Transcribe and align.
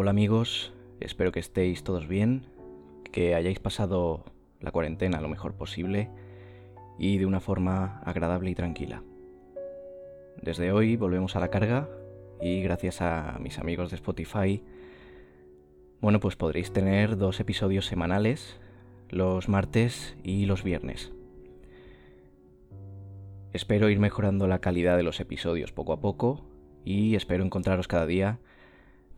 Hola 0.00 0.12
amigos, 0.12 0.72
espero 1.00 1.32
que 1.32 1.40
estéis 1.40 1.82
todos 1.82 2.06
bien, 2.06 2.46
que 3.10 3.34
hayáis 3.34 3.58
pasado 3.58 4.26
la 4.60 4.70
cuarentena 4.70 5.20
lo 5.20 5.28
mejor 5.28 5.54
posible 5.54 6.08
y 7.00 7.18
de 7.18 7.26
una 7.26 7.40
forma 7.40 7.98
agradable 8.04 8.48
y 8.48 8.54
tranquila. 8.54 9.02
Desde 10.40 10.70
hoy 10.70 10.94
volvemos 10.94 11.34
a 11.34 11.40
la 11.40 11.48
carga 11.48 11.88
y 12.40 12.62
gracias 12.62 13.02
a 13.02 13.38
mis 13.40 13.58
amigos 13.58 13.90
de 13.90 13.96
Spotify, 13.96 14.62
bueno, 16.00 16.20
pues 16.20 16.36
podréis 16.36 16.72
tener 16.72 17.16
dos 17.16 17.40
episodios 17.40 17.86
semanales, 17.86 18.60
los 19.08 19.48
martes 19.48 20.16
y 20.22 20.46
los 20.46 20.62
viernes. 20.62 21.12
Espero 23.52 23.88
ir 23.88 23.98
mejorando 23.98 24.46
la 24.46 24.60
calidad 24.60 24.96
de 24.96 25.02
los 25.02 25.18
episodios 25.18 25.72
poco 25.72 25.92
a 25.92 26.00
poco 26.00 26.44
y 26.84 27.16
espero 27.16 27.42
encontraros 27.42 27.88
cada 27.88 28.06
día 28.06 28.38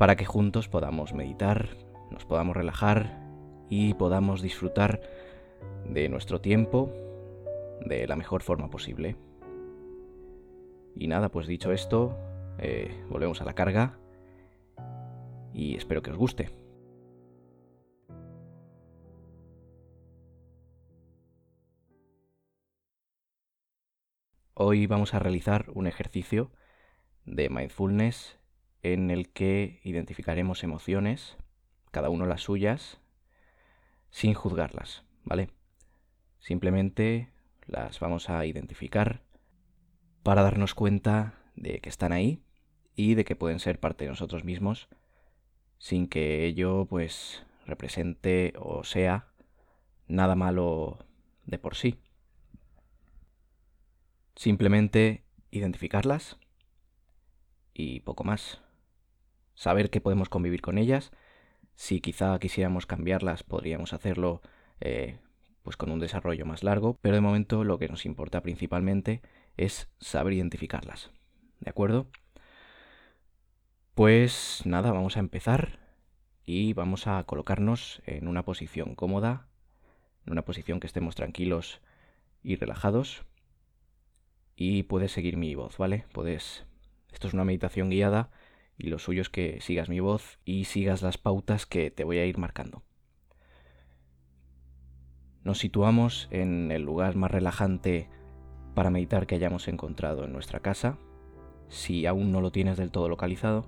para 0.00 0.16
que 0.16 0.24
juntos 0.24 0.66
podamos 0.66 1.12
meditar, 1.12 1.76
nos 2.10 2.24
podamos 2.24 2.56
relajar 2.56 3.20
y 3.68 3.92
podamos 3.92 4.40
disfrutar 4.40 5.02
de 5.84 6.08
nuestro 6.08 6.40
tiempo 6.40 6.90
de 7.84 8.06
la 8.08 8.16
mejor 8.16 8.42
forma 8.42 8.70
posible. 8.70 9.18
Y 10.96 11.06
nada, 11.06 11.28
pues 11.28 11.46
dicho 11.46 11.70
esto, 11.70 12.16
eh, 12.56 13.04
volvemos 13.10 13.42
a 13.42 13.44
la 13.44 13.52
carga 13.52 13.98
y 15.52 15.76
espero 15.76 16.00
que 16.00 16.12
os 16.12 16.16
guste. 16.16 16.48
Hoy 24.54 24.86
vamos 24.86 25.12
a 25.12 25.18
realizar 25.18 25.66
un 25.74 25.86
ejercicio 25.86 26.52
de 27.26 27.50
mindfulness 27.50 28.39
en 28.82 29.10
el 29.10 29.30
que 29.30 29.80
identificaremos 29.84 30.64
emociones, 30.64 31.36
cada 31.90 32.08
uno 32.08 32.26
las 32.26 32.42
suyas, 32.42 33.00
sin 34.10 34.34
juzgarlas, 34.34 35.04
¿vale? 35.24 35.50
Simplemente 36.38 37.30
las 37.66 38.00
vamos 38.00 38.30
a 38.30 38.44
identificar 38.46 39.22
para 40.22 40.42
darnos 40.42 40.74
cuenta 40.74 41.34
de 41.56 41.80
que 41.80 41.88
están 41.88 42.12
ahí 42.12 42.42
y 42.96 43.14
de 43.14 43.24
que 43.24 43.36
pueden 43.36 43.60
ser 43.60 43.78
parte 43.78 44.04
de 44.04 44.10
nosotros 44.10 44.44
mismos 44.44 44.88
sin 45.78 46.08
que 46.08 46.44
ello 46.44 46.86
pues 46.86 47.42
represente 47.66 48.52
o 48.58 48.84
sea 48.84 49.28
nada 50.08 50.34
malo 50.34 51.06
de 51.46 51.58
por 51.58 51.74
sí. 51.74 51.98
Simplemente 54.36 55.24
identificarlas 55.50 56.38
y 57.72 58.00
poco 58.00 58.24
más 58.24 58.60
saber 59.60 59.90
que 59.90 60.00
podemos 60.00 60.30
convivir 60.30 60.62
con 60.62 60.78
ellas. 60.78 61.12
Si 61.74 62.00
quizá 62.00 62.38
quisiéramos 62.38 62.86
cambiarlas, 62.86 63.42
podríamos 63.42 63.92
hacerlo 63.92 64.40
eh, 64.80 65.18
pues 65.62 65.76
con 65.76 65.90
un 65.90 66.00
desarrollo 66.00 66.46
más 66.46 66.64
largo, 66.64 66.96
pero 67.02 67.14
de 67.14 67.20
momento 67.20 67.62
lo 67.62 67.78
que 67.78 67.88
nos 67.88 68.06
importa 68.06 68.40
principalmente 68.40 69.20
es 69.58 69.90
saber 70.00 70.32
identificarlas. 70.32 71.10
¿De 71.60 71.68
acuerdo? 71.68 72.06
Pues 73.92 74.62
nada, 74.64 74.92
vamos 74.92 75.18
a 75.18 75.20
empezar 75.20 75.78
y 76.46 76.72
vamos 76.72 77.06
a 77.06 77.22
colocarnos 77.24 78.00
en 78.06 78.28
una 78.28 78.46
posición 78.46 78.94
cómoda, 78.94 79.46
en 80.24 80.32
una 80.32 80.42
posición 80.46 80.80
que 80.80 80.86
estemos 80.86 81.16
tranquilos 81.16 81.82
y 82.42 82.56
relajados. 82.56 83.26
Y 84.56 84.84
puedes 84.84 85.12
seguir 85.12 85.36
mi 85.36 85.54
voz, 85.54 85.76
¿vale? 85.76 86.06
Puedes. 86.14 86.64
Esto 87.12 87.28
es 87.28 87.34
una 87.34 87.44
meditación 87.44 87.90
guiada 87.90 88.30
y 88.80 88.88
lo 88.88 88.98
suyo 88.98 89.20
es 89.22 89.28
que 89.28 89.60
sigas 89.60 89.88
mi 89.88 90.00
voz 90.00 90.38
y 90.44 90.64
sigas 90.64 91.02
las 91.02 91.18
pautas 91.18 91.66
que 91.66 91.90
te 91.90 92.04
voy 92.04 92.18
a 92.18 92.24
ir 92.24 92.38
marcando. 92.38 92.82
Nos 95.44 95.58
situamos 95.58 96.28
en 96.30 96.72
el 96.72 96.82
lugar 96.82 97.16
más 97.16 97.30
relajante 97.30 98.08
para 98.74 98.90
meditar 98.90 99.26
que 99.26 99.34
hayamos 99.34 99.68
encontrado 99.68 100.24
en 100.24 100.32
nuestra 100.32 100.60
casa. 100.60 100.98
Si 101.68 102.06
aún 102.06 102.32
no 102.32 102.40
lo 102.40 102.52
tienes 102.52 102.76
del 102.76 102.90
todo 102.90 103.08
localizado, 103.08 103.66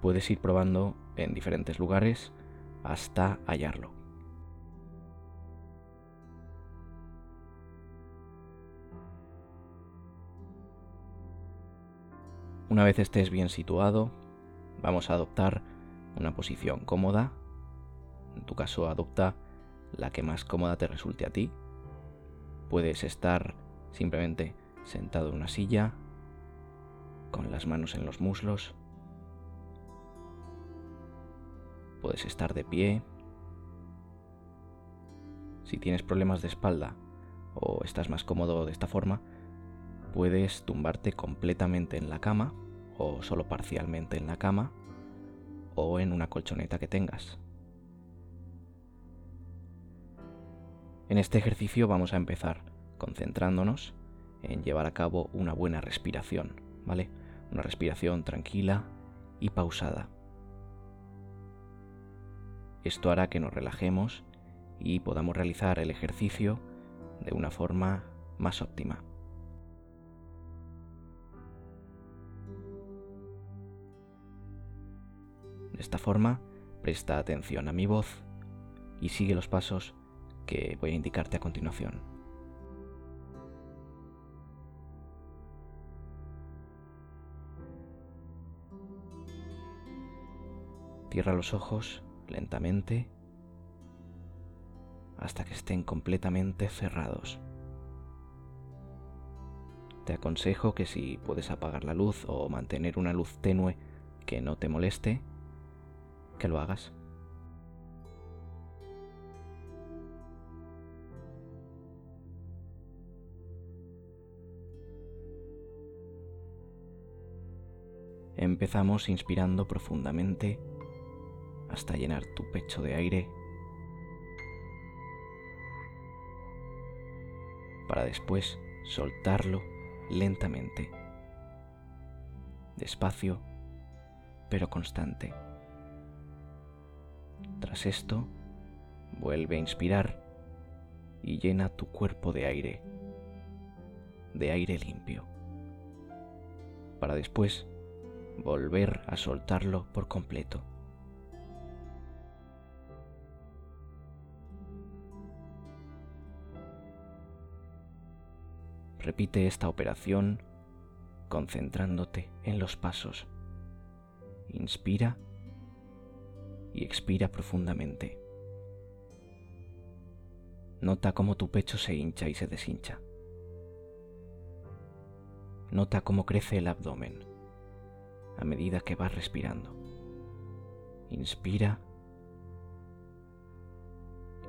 puedes 0.00 0.30
ir 0.30 0.38
probando 0.38 0.96
en 1.16 1.34
diferentes 1.34 1.78
lugares 1.78 2.32
hasta 2.82 3.38
hallarlo. 3.46 3.92
Una 12.70 12.84
vez 12.84 13.00
estés 13.00 13.30
bien 13.30 13.48
situado, 13.48 14.12
vamos 14.82 15.10
a 15.10 15.14
adoptar 15.14 15.62
una 16.16 16.34
posición 16.34 16.80
cómoda. 16.80 17.32
En 18.36 18.42
tu 18.42 18.54
caso, 18.54 18.88
adopta 18.88 19.34
la 19.96 20.10
que 20.10 20.22
más 20.22 20.44
cómoda 20.44 20.76
te 20.76 20.86
resulte 20.86 21.26
a 21.26 21.30
ti. 21.30 21.50
Puedes 22.68 23.04
estar 23.04 23.54
simplemente 23.92 24.54
sentado 24.84 25.30
en 25.30 25.36
una 25.36 25.48
silla, 25.48 25.92
con 27.30 27.50
las 27.50 27.66
manos 27.66 27.94
en 27.94 28.04
los 28.04 28.20
muslos. 28.20 28.74
Puedes 32.02 32.24
estar 32.24 32.54
de 32.54 32.64
pie. 32.64 33.02
Si 35.64 35.76
tienes 35.76 36.02
problemas 36.02 36.42
de 36.42 36.48
espalda 36.48 36.96
o 37.54 37.84
estás 37.84 38.08
más 38.08 38.24
cómodo 38.24 38.64
de 38.64 38.72
esta 38.72 38.86
forma, 38.86 39.20
puedes 40.12 40.64
tumbarte 40.64 41.12
completamente 41.12 41.96
en 41.96 42.10
la 42.10 42.20
cama 42.20 42.52
o 43.00 43.22
solo 43.22 43.48
parcialmente 43.48 44.18
en 44.18 44.26
la 44.26 44.36
cama 44.36 44.72
o 45.74 46.00
en 46.00 46.12
una 46.12 46.28
colchoneta 46.28 46.78
que 46.78 46.86
tengas. 46.86 47.38
En 51.08 51.16
este 51.16 51.38
ejercicio 51.38 51.88
vamos 51.88 52.12
a 52.12 52.18
empezar 52.18 52.62
concentrándonos 52.98 53.94
en 54.42 54.62
llevar 54.62 54.84
a 54.84 54.92
cabo 54.92 55.30
una 55.32 55.54
buena 55.54 55.80
respiración, 55.80 56.60
¿vale? 56.84 57.08
Una 57.50 57.62
respiración 57.62 58.22
tranquila 58.22 58.84
y 59.40 59.48
pausada. 59.48 60.08
Esto 62.84 63.10
hará 63.10 63.30
que 63.30 63.40
nos 63.40 63.52
relajemos 63.52 64.24
y 64.78 65.00
podamos 65.00 65.36
realizar 65.36 65.78
el 65.78 65.90
ejercicio 65.90 66.60
de 67.24 67.32
una 67.32 67.50
forma 67.50 68.04
más 68.38 68.60
óptima. 68.60 69.02
De 75.80 75.84
esta 75.84 75.96
forma, 75.96 76.42
presta 76.82 77.16
atención 77.16 77.66
a 77.66 77.72
mi 77.72 77.86
voz 77.86 78.22
y 79.00 79.08
sigue 79.08 79.34
los 79.34 79.48
pasos 79.48 79.94
que 80.44 80.76
voy 80.78 80.90
a 80.90 80.94
indicarte 80.94 81.38
a 81.38 81.40
continuación. 81.40 82.02
Cierra 91.10 91.32
los 91.32 91.54
ojos 91.54 92.02
lentamente 92.28 93.08
hasta 95.16 95.46
que 95.46 95.54
estén 95.54 95.82
completamente 95.82 96.68
cerrados. 96.68 97.40
Te 100.04 100.12
aconsejo 100.12 100.74
que 100.74 100.84
si 100.84 101.16
puedes 101.24 101.50
apagar 101.50 101.84
la 101.84 101.94
luz 101.94 102.26
o 102.28 102.50
mantener 102.50 102.98
una 102.98 103.14
luz 103.14 103.38
tenue 103.38 103.78
que 104.26 104.42
no 104.42 104.58
te 104.58 104.68
moleste, 104.68 105.22
que 106.40 106.48
lo 106.48 106.58
hagas. 106.58 106.92
Empezamos 118.36 119.10
inspirando 119.10 119.68
profundamente 119.68 120.58
hasta 121.68 121.94
llenar 121.94 122.24
tu 122.34 122.50
pecho 122.50 122.80
de 122.80 122.94
aire 122.94 123.28
para 127.86 128.04
después 128.04 128.58
soltarlo 128.84 129.60
lentamente, 130.10 130.90
despacio 132.76 133.40
pero 134.48 134.70
constante. 134.70 135.34
Tras 137.60 137.86
esto, 137.86 138.26
vuelve 139.18 139.56
a 139.56 139.60
inspirar 139.60 140.22
y 141.22 141.38
llena 141.38 141.68
tu 141.68 141.86
cuerpo 141.86 142.32
de 142.32 142.46
aire, 142.46 142.80
de 144.34 144.50
aire 144.50 144.78
limpio, 144.78 145.24
para 146.98 147.14
después 147.14 147.66
volver 148.38 149.02
a 149.06 149.16
soltarlo 149.16 149.86
por 149.92 150.08
completo. 150.08 150.62
Repite 158.98 159.46
esta 159.46 159.68
operación 159.68 160.42
concentrándote 161.28 162.30
en 162.42 162.58
los 162.58 162.76
pasos. 162.76 163.26
Inspira 164.48 165.16
y 166.72 166.84
expira 166.84 167.30
profundamente. 167.30 168.18
Nota 170.80 171.12
cómo 171.12 171.36
tu 171.36 171.50
pecho 171.50 171.76
se 171.76 171.94
hincha 171.94 172.28
y 172.28 172.34
se 172.34 172.46
deshincha. 172.46 173.00
Nota 175.70 176.00
cómo 176.00 176.26
crece 176.26 176.58
el 176.58 176.68
abdomen 176.68 177.24
a 178.38 178.44
medida 178.44 178.80
que 178.80 178.94
vas 178.94 179.14
respirando. 179.14 179.74
Inspira 181.10 181.78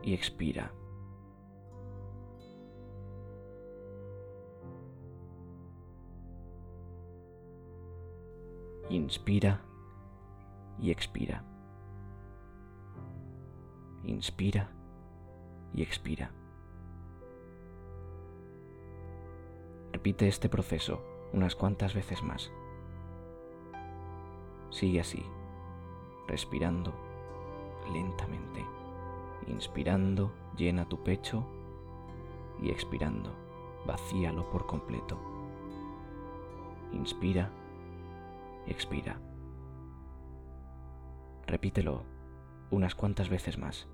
y 0.04 0.14
expira. 0.14 0.74
Inspira 8.90 9.62
y 10.80 10.92
expira. 10.92 11.51
Inspira 14.04 14.70
y 15.74 15.82
expira. 15.82 16.32
Repite 19.92 20.28
este 20.28 20.50
proceso 20.50 21.02
unas 21.34 21.56
cuantas 21.56 21.94
veces 21.94 22.24
más. 22.24 22.52
Sigue 24.70 25.00
así, 25.00 25.24
respirando 26.28 26.94
lentamente. 27.94 28.66
Inspirando, 29.48 30.32
llena 30.56 30.88
tu 30.88 31.04
pecho 31.04 31.46
y 32.62 32.70
expirando, 32.70 33.32
vacíalo 33.86 34.50
por 34.50 34.66
completo. 34.66 35.20
Inspira 36.94 37.52
expira. 38.68 39.20
Repítelo 41.48 42.04
unas 42.72 42.96
cuantas 42.96 43.30
veces 43.30 43.58
más. 43.58 43.88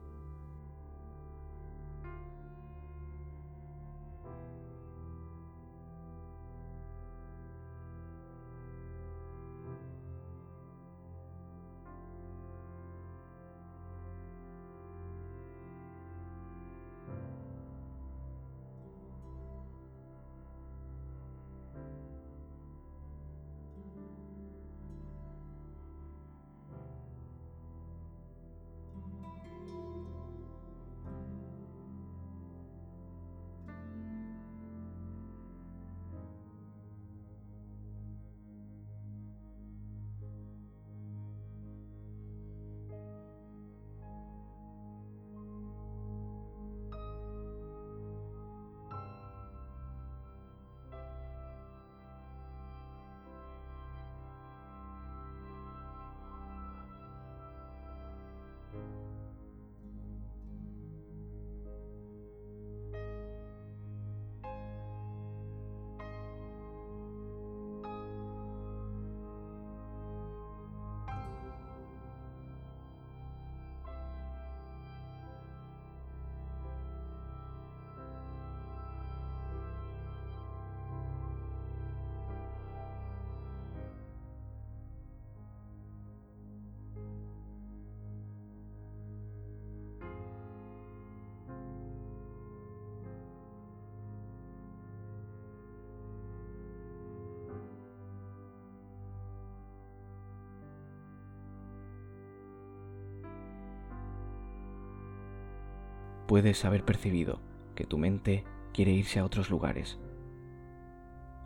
Puedes 106.28 106.66
haber 106.66 106.84
percibido 106.84 107.40
que 107.74 107.86
tu 107.86 107.98
mente 107.98 108.44
quiere 108.74 108.92
irse 108.92 109.20
a 109.20 109.26
otros 109.26 109.50
lugares, 109.50 109.98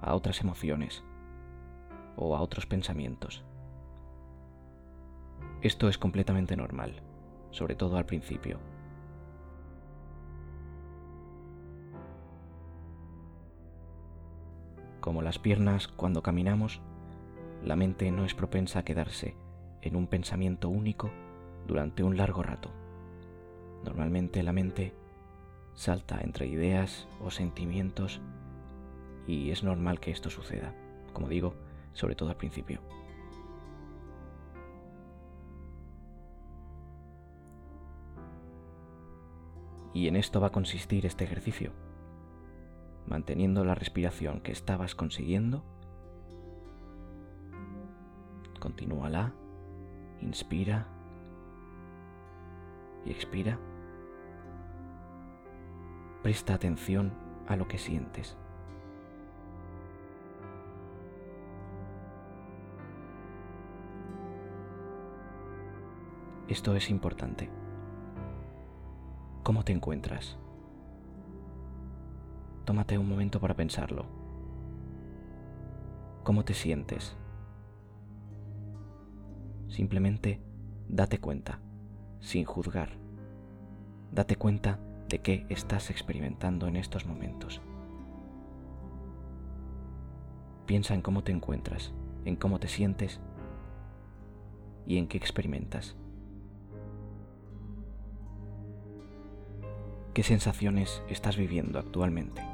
a 0.01 0.15
otras 0.15 0.41
emociones 0.41 1.03
o 2.17 2.35
a 2.35 2.41
otros 2.41 2.65
pensamientos. 2.65 3.43
Esto 5.61 5.87
es 5.87 5.99
completamente 5.99 6.57
normal, 6.57 6.95
sobre 7.51 7.75
todo 7.75 7.97
al 7.97 8.07
principio. 8.07 8.59
Como 14.99 15.21
las 15.21 15.37
piernas 15.37 15.87
cuando 15.87 16.23
caminamos, 16.23 16.81
la 17.63 17.75
mente 17.75 18.11
no 18.11 18.25
es 18.25 18.33
propensa 18.33 18.79
a 18.79 18.83
quedarse 18.83 19.35
en 19.83 19.95
un 19.95 20.07
pensamiento 20.07 20.69
único 20.69 21.11
durante 21.67 22.03
un 22.03 22.17
largo 22.17 22.41
rato. 22.41 22.80
Normalmente 23.83 24.43
la 24.43 24.53
mente 24.53 24.93
salta 25.73 26.19
entre 26.21 26.47
ideas 26.47 27.07
o 27.19 27.31
sentimientos 27.31 28.21
y 29.27 29.51
es 29.51 29.63
normal 29.63 29.99
que 29.99 30.11
esto 30.11 30.29
suceda, 30.29 30.73
como 31.13 31.29
digo, 31.29 31.55
sobre 31.93 32.15
todo 32.15 32.29
al 32.29 32.37
principio. 32.37 32.81
Y 39.93 40.07
en 40.07 40.15
esto 40.15 40.39
va 40.39 40.47
a 40.47 40.51
consistir 40.51 41.05
este 41.05 41.25
ejercicio, 41.25 41.73
manteniendo 43.07 43.65
la 43.65 43.75
respiración 43.75 44.39
que 44.41 44.51
estabas 44.51 44.95
consiguiendo. 44.95 45.63
Continúala, 48.59 49.33
inspira 50.21 50.87
y 53.05 53.11
expira. 53.11 53.59
Presta 56.23 56.53
atención 56.53 57.11
a 57.47 57.55
lo 57.55 57.67
que 57.67 57.79
sientes. 57.79 58.37
Esto 66.47 66.75
es 66.75 66.91
importante. 66.91 67.49
¿Cómo 69.41 69.63
te 69.63 69.71
encuentras? 69.71 70.37
Tómate 72.65 72.99
un 72.99 73.09
momento 73.09 73.39
para 73.39 73.55
pensarlo. 73.55 74.05
¿Cómo 76.23 76.45
te 76.45 76.53
sientes? 76.53 77.17
Simplemente 79.69 80.39
date 80.87 81.19
cuenta, 81.19 81.59
sin 82.19 82.45
juzgar. 82.45 82.89
Date 84.11 84.35
cuenta 84.35 84.77
de 85.11 85.19
qué 85.19 85.45
estás 85.49 85.89
experimentando 85.89 86.67
en 86.67 86.77
estos 86.77 87.05
momentos. 87.05 87.61
Piensa 90.65 90.93
en 90.93 91.01
cómo 91.01 91.23
te 91.23 91.33
encuentras, 91.33 91.91
en 92.23 92.37
cómo 92.37 92.59
te 92.59 92.69
sientes 92.69 93.19
y 94.87 94.97
en 94.97 95.07
qué 95.07 95.17
experimentas. 95.17 95.97
¿Qué 100.13 100.23
sensaciones 100.23 101.03
estás 101.09 101.35
viviendo 101.35 101.77
actualmente? 101.77 102.50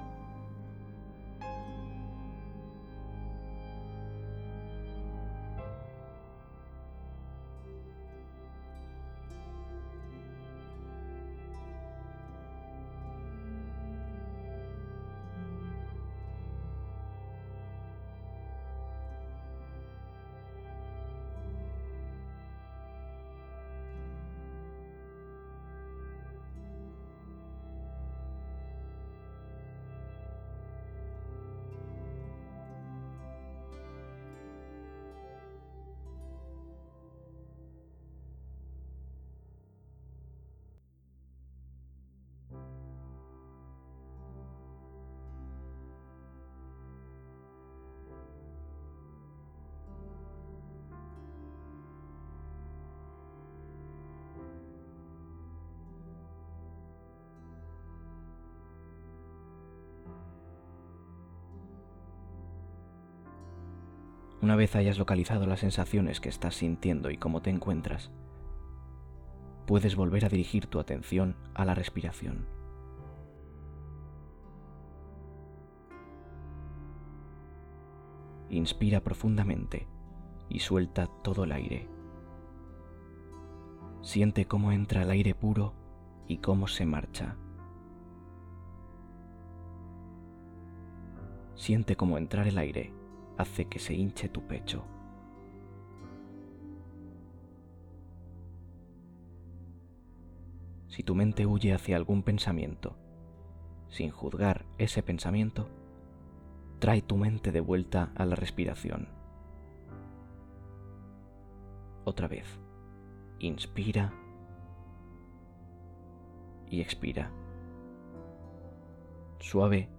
Una 64.47 64.55
vez 64.55 64.77
hayas 64.77 64.97
localizado 64.97 65.45
las 65.45 65.59
sensaciones 65.59 66.21
que 66.21 66.29
estás 66.29 66.55
sintiendo 66.55 67.11
y 67.11 67.17
cómo 67.17 67.41
te 67.41 67.49
encuentras, 67.49 68.11
puedes 69.65 69.97
volver 69.97 70.23
a 70.23 70.29
dirigir 70.29 70.67
tu 70.67 70.79
atención 70.79 71.35
a 71.53 71.65
la 71.65 71.75
respiración. 71.75 72.47
Inspira 78.49 79.01
profundamente 79.01 79.85
y 80.47 80.59
suelta 80.59 81.07
todo 81.07 81.43
el 81.43 81.51
aire. 81.51 81.89
Siente 84.01 84.45
cómo 84.45 84.71
entra 84.71 85.01
el 85.01 85.09
aire 85.09 85.35
puro 85.35 85.73
y 86.25 86.37
cómo 86.37 86.69
se 86.69 86.85
marcha. 86.85 87.35
Siente 91.55 91.97
cómo 91.97 92.17
entrar 92.17 92.47
el 92.47 92.57
aire 92.57 92.96
hace 93.37 93.65
que 93.65 93.79
se 93.79 93.93
hinche 93.93 94.29
tu 94.29 94.41
pecho. 94.41 94.83
Si 100.87 101.03
tu 101.03 101.13
mente 101.13 101.45
huye 101.45 101.73
hacia 101.73 101.95
algún 101.95 102.23
pensamiento, 102.23 102.97
sin 103.89 104.09
juzgar 104.09 104.65
ese 104.77 105.03
pensamiento, 105.03 105.69
trae 106.79 107.01
tu 107.01 107.17
mente 107.17 107.51
de 107.51 107.61
vuelta 107.61 108.11
a 108.15 108.25
la 108.25 108.35
respiración. 108.35 109.07
Otra 112.03 112.27
vez, 112.27 112.45
inspira 113.39 114.13
y 116.69 116.81
expira, 116.81 117.31
suave 119.39 119.89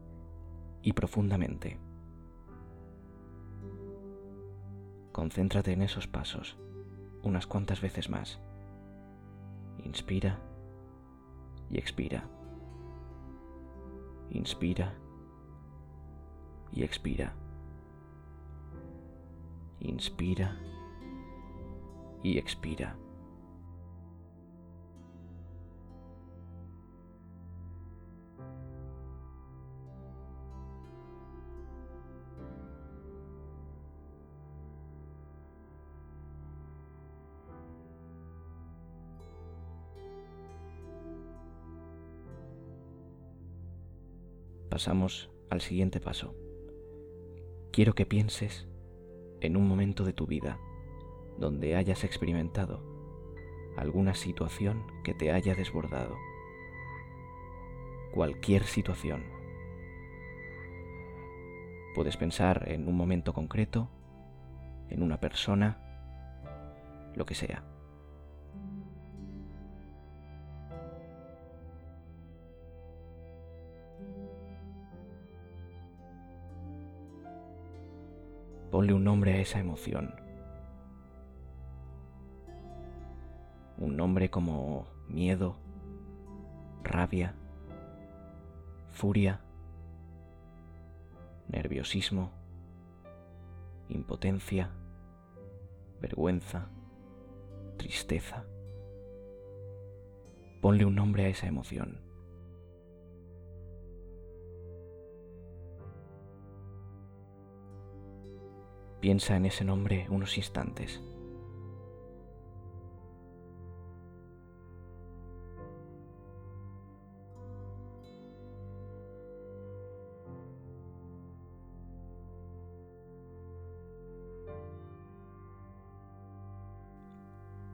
y 0.83 0.93
profundamente. 0.93 1.88
Concéntrate 5.19 5.73
en 5.73 5.83
esos 5.83 6.07
pasos 6.07 6.57
unas 7.25 7.49
cuantas 7.49 7.81
veces 7.81 8.09
más. 8.09 8.39
Inspira 9.85 10.39
y 11.69 11.77
expira. 11.77 12.23
Inspira 14.31 14.95
y 16.71 16.85
expira. 16.85 17.35
Inspira 19.81 20.57
y 22.23 22.39
expira. 22.39 22.97
Pasamos 44.79 45.29
al 45.51 45.61
siguiente 45.61 45.99
paso. 45.99 46.37
Quiero 47.73 47.97
que 47.97 48.07
pienses 48.07 48.69
en 49.41 49.57
un 49.57 49.67
momento 49.67 50.05
de 50.05 50.13
tu 50.13 50.29
vida 50.29 50.61
donde 51.37 51.75
hayas 51.75 52.05
experimentado 52.05 52.81
alguna 53.77 54.15
situación 54.15 54.87
que 55.03 55.15
te 55.15 55.33
haya 55.33 55.57
desbordado. 55.57 56.15
Cualquier 58.15 58.63
situación. 58.63 59.25
Puedes 61.97 62.17
pensar 62.17 62.69
en 62.69 62.87
un 62.87 62.97
momento 62.97 63.35
concreto, 63.35 63.91
en 64.91 65.03
una 65.03 65.19
persona, 65.19 65.81
lo 67.17 67.27
que 67.27 67.35
sea. 67.35 67.65
Ponle 78.79 78.95
un 78.95 79.03
nombre 79.03 79.33
a 79.33 79.41
esa 79.41 79.59
emoción. 79.59 80.15
Un 83.77 83.97
nombre 83.97 84.31
como 84.31 84.87
miedo, 85.09 85.57
rabia, 86.85 87.35
furia, 88.93 89.41
nerviosismo, 91.49 92.31
impotencia, 93.89 94.71
vergüenza, 96.01 96.69
tristeza. 97.79 98.45
Ponle 100.61 100.85
un 100.85 100.95
nombre 100.95 101.25
a 101.25 101.29
esa 101.31 101.49
emoción. 101.49 102.08
Piensa 109.01 109.37
en 109.37 109.47
ese 109.47 109.65
nombre 109.65 110.07
unos 110.11 110.37
instantes. 110.39 111.01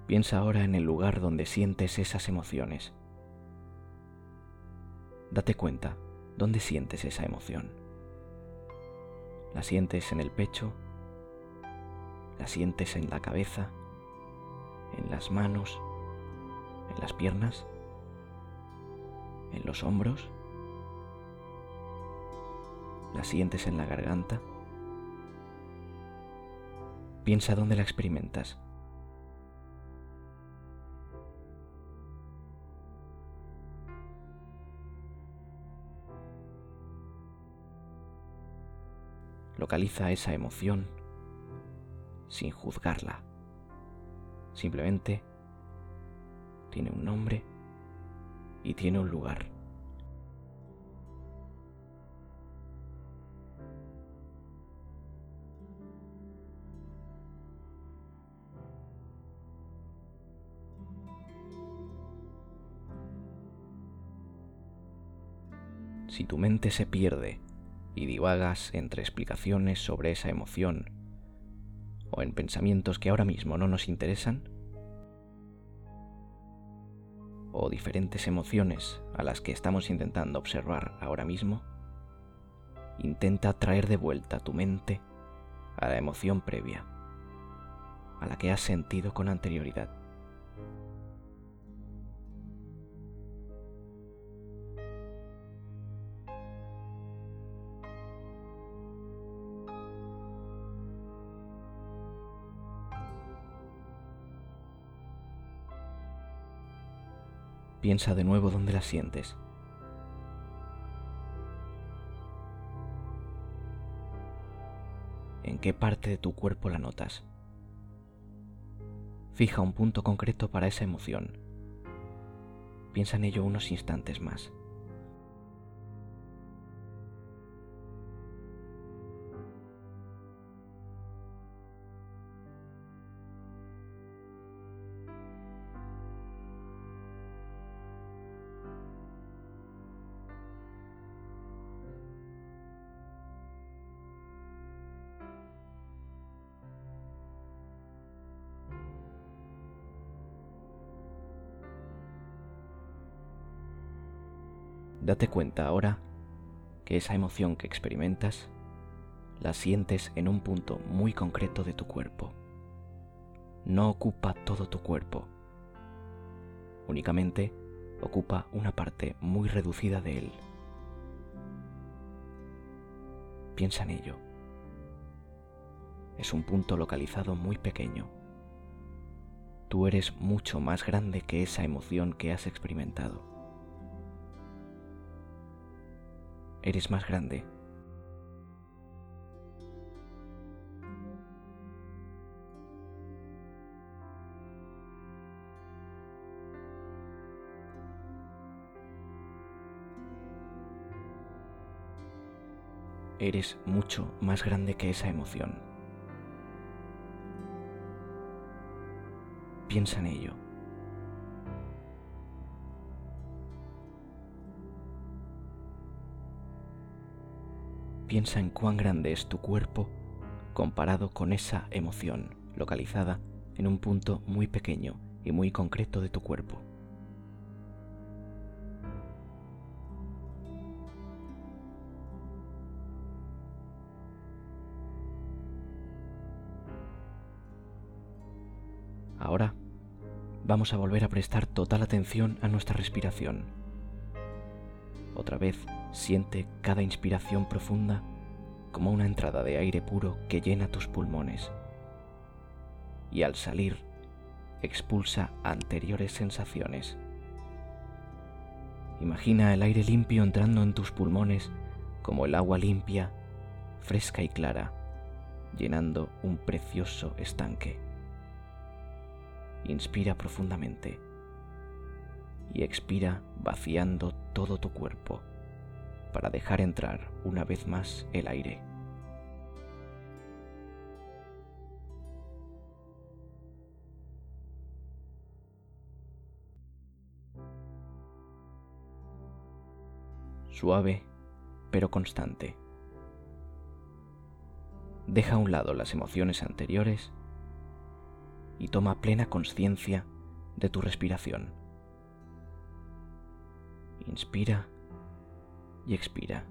Piensa 0.07 0.39
ahora 0.39 0.63
en 0.65 0.75
el 0.75 0.83
lugar 0.83 1.21
donde 1.21 1.47
sientes 1.47 1.99
esas 1.99 2.29
emociones. 2.29 2.93
Date 5.31 5.55
cuenta, 5.55 5.97
¿dónde 6.37 6.61
sientes 6.61 7.07
esa 7.07 7.25
emoción? 7.25 7.73
¿La 9.55 9.63
sientes 9.63 10.13
en 10.13 10.21
el 10.21 10.31
pecho, 10.31 10.75
la 12.39 12.47
sientes 12.47 12.97
en 12.97 13.11
la 13.11 13.21
cabeza, 13.21 13.71
en 14.99 15.11
las 15.11 15.31
manos, 15.31 15.81
en 16.95 17.01
las 17.01 17.13
piernas, 17.13 17.67
en 19.53 19.63
los 19.65 19.83
hombros. 19.83 20.29
La 23.15 23.23
sientes 23.23 23.67
en 23.67 23.77
la 23.77 23.87
garganta. 23.87 24.41
Piensa 27.23 27.55
dónde 27.55 27.77
la 27.77 27.83
experimentas. 27.83 28.59
Localiza 39.57 40.11
esa 40.11 40.35
emoción 40.35 40.89
sin 42.35 42.51
juzgarla. 42.51 43.23
Simplemente 44.55 45.23
tiene 46.73 46.91
un 46.91 47.05
nombre 47.05 47.45
y 48.65 48.75
tiene 48.75 48.99
un 48.99 49.09
lugar. 49.09 49.47
Si 66.09 66.25
tu 66.25 66.37
mente 66.37 66.73
se 66.73 66.85
pierde 66.85 67.39
y 67.95 68.07
divagas 68.07 68.75
entre 68.75 69.03
explicaciones 69.03 69.79
sobre 69.79 70.11
esa 70.11 70.31
emoción 70.31 71.04
o 72.17 72.23
en 72.23 72.33
pensamientos 72.33 72.99
que 72.99 73.11
ahora 73.11 73.25
mismo 73.25 73.59
no 73.59 73.67
nos 73.67 73.89
interesan, 73.89 74.49
o 77.53 77.69
diferentes 77.69 78.27
emociones 78.27 79.01
a 79.17 79.23
las 79.23 79.41
que 79.41 79.53
estamos 79.53 79.91
intentando 79.91 80.39
observar 80.39 80.97
ahora 81.01 81.25
mismo, 81.25 81.63
intenta 82.99 83.53
traer 83.53 83.89
de 83.89 83.97
vuelta 83.97 84.39
tu 84.39 84.53
mente 84.53 85.01
a 85.77 85.89
la 85.89 85.99
emoción 85.99 86.41
previa, 86.41 86.85
a 88.21 88.27
la 88.27 88.37
que 88.39 88.53
has 88.53 88.61
sentido 88.61 89.13
con 89.13 89.29
anterioridad. 89.29 90.04
Piensa 107.85 108.15
de 108.15 108.25
nuevo 108.25 108.51
dónde 108.51 108.73
la 108.73 108.81
sientes. 108.81 109.37
en 115.43 115.59
qué 115.59 115.75
parte 115.75 116.09
de 116.09 116.17
tu 116.17 116.35
cuerpo 116.35 116.71
la 116.71 116.79
notas. 116.79 117.25
Fija 119.35 119.61
un 119.61 119.75
punto 119.75 120.03
concreto 120.03 120.51
para 120.51 120.67
esa 120.67 120.85
emoción. 120.85 121.37
Piensa 122.95 123.19
en 123.19 123.25
ello 123.25 123.45
unos 123.45 123.71
instantes 123.71 124.19
más. 124.19 124.51
Date 155.05 155.29
cuenta 155.29 155.67
ahora 155.67 155.99
que 156.87 156.97
esa 156.97 157.15
emoción 157.15 157.57
que 157.57 157.67
experimentas 157.67 158.49
la 159.39 159.53
sientes 159.53 160.11
en 160.15 160.29
un 160.29 160.41
punto 160.41 160.81
muy 160.89 161.13
concreto 161.13 161.63
de 161.63 161.75
tu 161.75 161.87
cuerpo. 161.87 162.33
No 163.67 163.91
ocupa 163.91 164.33
todo 164.33 164.67
tu 164.67 164.79
cuerpo. 164.79 165.27
Únicamente 166.89 167.53
ocupa 168.01 168.47
una 168.51 168.73
parte 168.73 169.15
muy 169.21 169.51
reducida 169.51 170.01
de 170.01 170.21
él. 170.21 170.33
Piensa 173.57 173.83
en 173.83 173.91
ello. 173.91 174.17
Es 176.17 176.33
un 176.33 176.45
punto 176.45 176.79
localizado 176.79 177.35
muy 177.35 177.59
pequeño. 177.59 178.07
Tú 179.69 179.87
eres 179.87 180.17
mucho 180.17 180.61
más 180.61 180.87
grande 180.87 181.21
que 181.21 181.43
esa 181.43 181.63
emoción 181.63 182.15
que 182.15 182.33
has 182.33 182.47
experimentado. 182.47 183.34
Eres 186.65 186.91
más 186.91 187.07
grande. 187.07 187.45
Eres 203.19 203.59
mucho 203.67 204.11
más 204.23 204.43
grande 204.43 204.75
que 204.75 204.89
esa 204.89 205.09
emoción. 205.09 205.59
Piensa 209.69 209.99
en 210.01 210.07
ello. 210.07 210.54
Piensa 218.15 218.39
en 218.39 218.49
cuán 218.49 218.77
grande 218.77 219.11
es 219.11 219.27
tu 219.27 219.39
cuerpo 219.39 219.89
comparado 220.53 221.11
con 221.11 221.33
esa 221.33 221.67
emoción 221.73 222.37
localizada 222.55 223.19
en 223.57 223.67
un 223.67 223.81
punto 223.81 224.23
muy 224.25 224.47
pequeño 224.47 225.01
y 225.25 225.33
muy 225.33 225.51
concreto 225.51 226.01
de 226.01 226.11
tu 226.11 226.21
cuerpo. 226.21 226.61
Ahora 239.19 239.55
vamos 240.45 240.73
a 240.73 240.77
volver 240.77 241.03
a 241.03 241.09
prestar 241.09 241.47
total 241.49 241.83
atención 241.83 242.39
a 242.43 242.47
nuestra 242.47 242.77
respiración. 242.77 243.43
Otra 245.17 245.37
vez 245.37 245.67
Siente 245.95 246.49
cada 246.61 246.83
inspiración 246.83 247.49
profunda 247.49 248.03
como 248.73 248.91
una 248.91 249.07
entrada 249.07 249.45
de 249.45 249.59
aire 249.59 249.81
puro 249.81 250.19
que 250.29 250.41
llena 250.41 250.67
tus 250.67 250.89
pulmones. 250.89 251.53
Y 253.13 253.23
al 253.23 253.37
salir, 253.37 253.79
expulsa 254.61 255.31
anteriores 255.45 256.11
sensaciones. 256.11 256.99
Imagina 259.01 259.55
el 259.55 259.63
aire 259.63 259.85
limpio 259.85 260.25
entrando 260.25 260.65
en 260.65 260.75
tus 260.75 260.91
pulmones 260.91 261.53
como 262.03 262.27
el 262.27 262.35
agua 262.35 262.59
limpia, 262.59 263.13
fresca 263.81 264.21
y 264.25 264.29
clara, 264.29 264.73
llenando 265.57 266.09
un 266.25 266.39
precioso 266.39 267.15
estanque. 267.19 267.79
Inspira 269.65 270.17
profundamente 270.17 270.99
y 272.53 272.65
expira 272.65 273.23
vaciando 273.41 274.13
todo 274.33 274.59
tu 274.59 274.71
cuerpo 274.71 275.23
para 276.15 276.31
dejar 276.31 276.61
entrar 276.61 277.11
una 277.25 277.45
vez 277.45 277.67
más 277.67 278.07
el 278.13 278.29
aire. 278.29 278.63
Suave 290.49 291.03
pero 291.73 291.91
constante. 291.91 292.57
Deja 295.09 295.35
a 295.35 295.39
un 295.39 295.51
lado 295.51 295.75
las 295.75 295.93
emociones 295.95 296.45
anteriores 296.45 297.11
y 298.61 298.69
toma 298.69 299.01
plena 299.01 299.27
conciencia 299.27 300.07
de 300.55 300.69
tu 300.69 300.81
respiración. 300.81 301.53
Inspira 304.07 304.69
y 305.87 305.95
expira. 305.95 306.45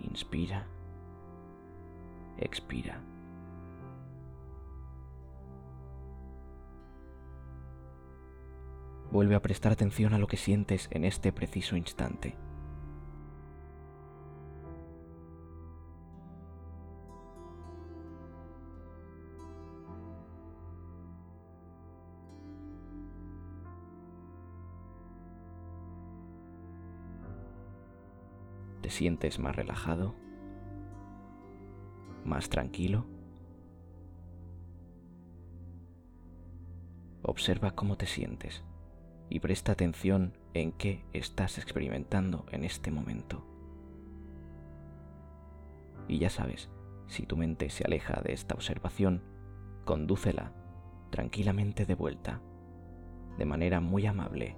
Inspira, 0.00 0.66
expira. 2.38 3.00
Vuelve 9.10 9.34
a 9.34 9.42
prestar 9.42 9.72
atención 9.72 10.14
a 10.14 10.18
lo 10.18 10.26
que 10.26 10.36
sientes 10.36 10.88
en 10.90 11.04
este 11.04 11.32
preciso 11.32 11.76
instante. 11.76 12.36
¿Te 28.86 28.92
sientes 28.92 29.40
más 29.40 29.56
relajado? 29.56 30.14
¿Más 32.24 32.48
tranquilo? 32.48 33.04
Observa 37.22 37.72
cómo 37.72 37.96
te 37.96 38.06
sientes 38.06 38.62
y 39.28 39.40
presta 39.40 39.72
atención 39.72 40.38
en 40.54 40.70
qué 40.70 41.04
estás 41.12 41.58
experimentando 41.58 42.46
en 42.52 42.62
este 42.62 42.92
momento. 42.92 43.44
Y 46.06 46.20
ya 46.20 46.30
sabes, 46.30 46.70
si 47.08 47.26
tu 47.26 47.36
mente 47.36 47.70
se 47.70 47.82
aleja 47.82 48.20
de 48.22 48.34
esta 48.34 48.54
observación, 48.54 49.20
condúcela 49.84 50.52
tranquilamente 51.10 51.86
de 51.86 51.96
vuelta, 51.96 52.40
de 53.36 53.46
manera 53.46 53.80
muy 53.80 54.06
amable 54.06 54.56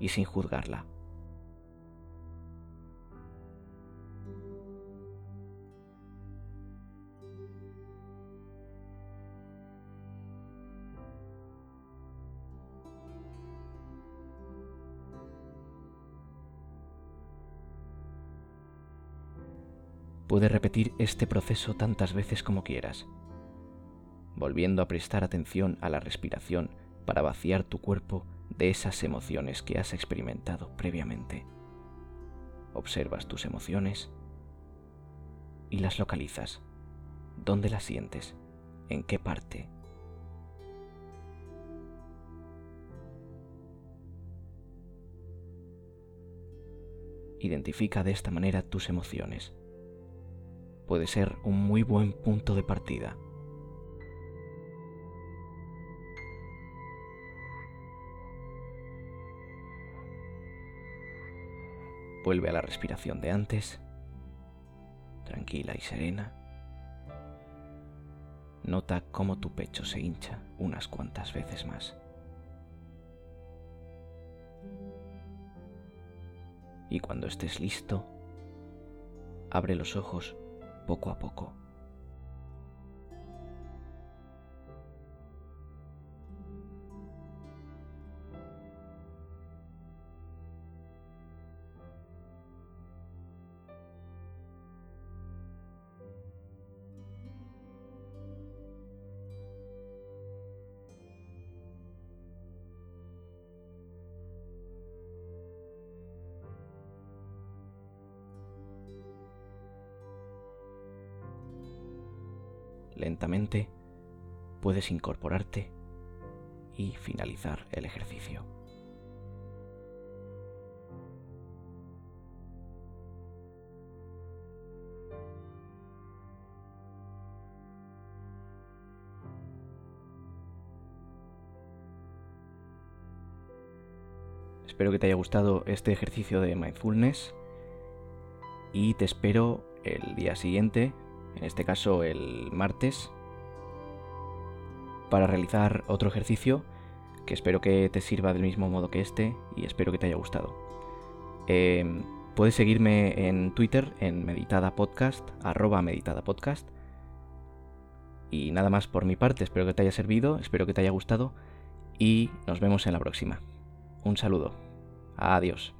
y 0.00 0.08
sin 0.08 0.24
juzgarla. 0.24 0.86
Puedes 20.26 20.50
repetir 20.50 20.94
este 20.98 21.26
proceso 21.26 21.74
tantas 21.74 22.14
veces 22.14 22.42
como 22.42 22.64
quieras, 22.64 23.06
volviendo 24.36 24.80
a 24.80 24.88
prestar 24.88 25.22
atención 25.22 25.76
a 25.82 25.90
la 25.90 26.00
respiración 26.00 26.70
para 27.04 27.20
vaciar 27.20 27.62
tu 27.62 27.78
cuerpo 27.78 28.24
de 28.48 28.70
esas 28.70 29.02
emociones 29.02 29.62
que 29.62 29.78
has 29.78 29.92
experimentado 29.92 30.74
previamente. 30.78 31.44
Observas 32.72 33.28
tus 33.28 33.44
emociones 33.44 34.10
y 35.68 35.80
las 35.80 35.98
localizas. 35.98 36.62
¿Dónde 37.36 37.68
las 37.68 37.84
sientes? 37.84 38.34
¿En 38.88 39.02
qué 39.02 39.18
parte? 39.18 39.68
Identifica 47.40 48.02
de 48.02 48.12
esta 48.12 48.30
manera 48.30 48.62
tus 48.62 48.88
emociones 48.88 49.52
puede 50.86 51.06
ser 51.06 51.36
un 51.44 51.56
muy 51.66 51.82
buen 51.82 52.12
punto 52.12 52.54
de 52.54 52.62
partida. 52.62 53.16
Vuelve 62.24 62.48
a 62.48 62.52
la 62.52 62.62
respiración 62.62 63.20
de 63.20 63.30
antes, 63.30 63.80
tranquila 65.24 65.74
y 65.76 65.80
serena. 65.80 66.32
Nota 68.62 69.02
cómo 69.10 69.38
tu 69.38 69.54
pecho 69.54 69.84
se 69.84 70.00
hincha 70.00 70.38
unas 70.58 70.88
cuantas 70.88 71.34
veces 71.34 71.66
más. 71.66 71.94
Y 76.88 77.00
cuando 77.00 77.26
estés 77.26 77.60
listo, 77.60 78.06
abre 79.50 79.74
los 79.74 79.96
ojos 79.96 80.34
poco 80.84 81.10
a 81.10 81.18
poco. 81.18 81.63
Lentamente 112.96 113.68
puedes 114.60 114.90
incorporarte 114.90 115.70
y 116.76 116.92
finalizar 116.92 117.66
el 117.70 117.84
ejercicio. 117.84 118.44
Espero 134.66 134.90
que 134.90 134.98
te 134.98 135.06
haya 135.06 135.14
gustado 135.14 135.62
este 135.66 135.92
ejercicio 135.92 136.40
de 136.40 136.56
mindfulness 136.56 137.32
y 138.72 138.94
te 138.94 139.04
espero 139.04 139.64
el 139.84 140.16
día 140.16 140.34
siguiente 140.34 140.92
en 141.36 141.44
este 141.44 141.64
caso 141.64 142.02
el 142.02 142.50
martes, 142.52 143.10
para 145.10 145.26
realizar 145.26 145.84
otro 145.86 146.08
ejercicio 146.08 146.64
que 147.26 147.34
espero 147.34 147.60
que 147.60 147.88
te 147.88 148.00
sirva 148.00 148.32
del 148.32 148.42
mismo 148.42 148.68
modo 148.68 148.90
que 148.90 149.00
este 149.00 149.36
y 149.56 149.64
espero 149.64 149.92
que 149.92 149.98
te 149.98 150.06
haya 150.06 150.16
gustado. 150.16 150.54
Em, 151.46 152.02
puedes 152.34 152.54
seguirme 152.54 153.28
en 153.28 153.54
Twitter 153.54 153.92
en 154.00 154.24
Meditada 154.24 154.74
Podcast, 154.74 155.28
arroba 155.42 155.82
Meditada 155.82 156.24
Podcast. 156.24 156.68
Y 158.30 158.50
nada 158.50 158.70
más 158.70 158.88
por 158.88 159.04
mi 159.04 159.16
parte, 159.16 159.44
espero 159.44 159.66
que 159.66 159.74
te 159.74 159.82
haya 159.82 159.92
servido, 159.92 160.38
espero 160.38 160.66
que 160.66 160.74
te 160.74 160.80
haya 160.80 160.90
gustado 160.90 161.32
y 161.98 162.30
nos 162.46 162.60
vemos 162.60 162.86
en 162.86 162.94
la 162.94 162.98
próxima. 162.98 163.40
Un 164.02 164.16
saludo. 164.16 164.52
Adiós. 165.16 165.74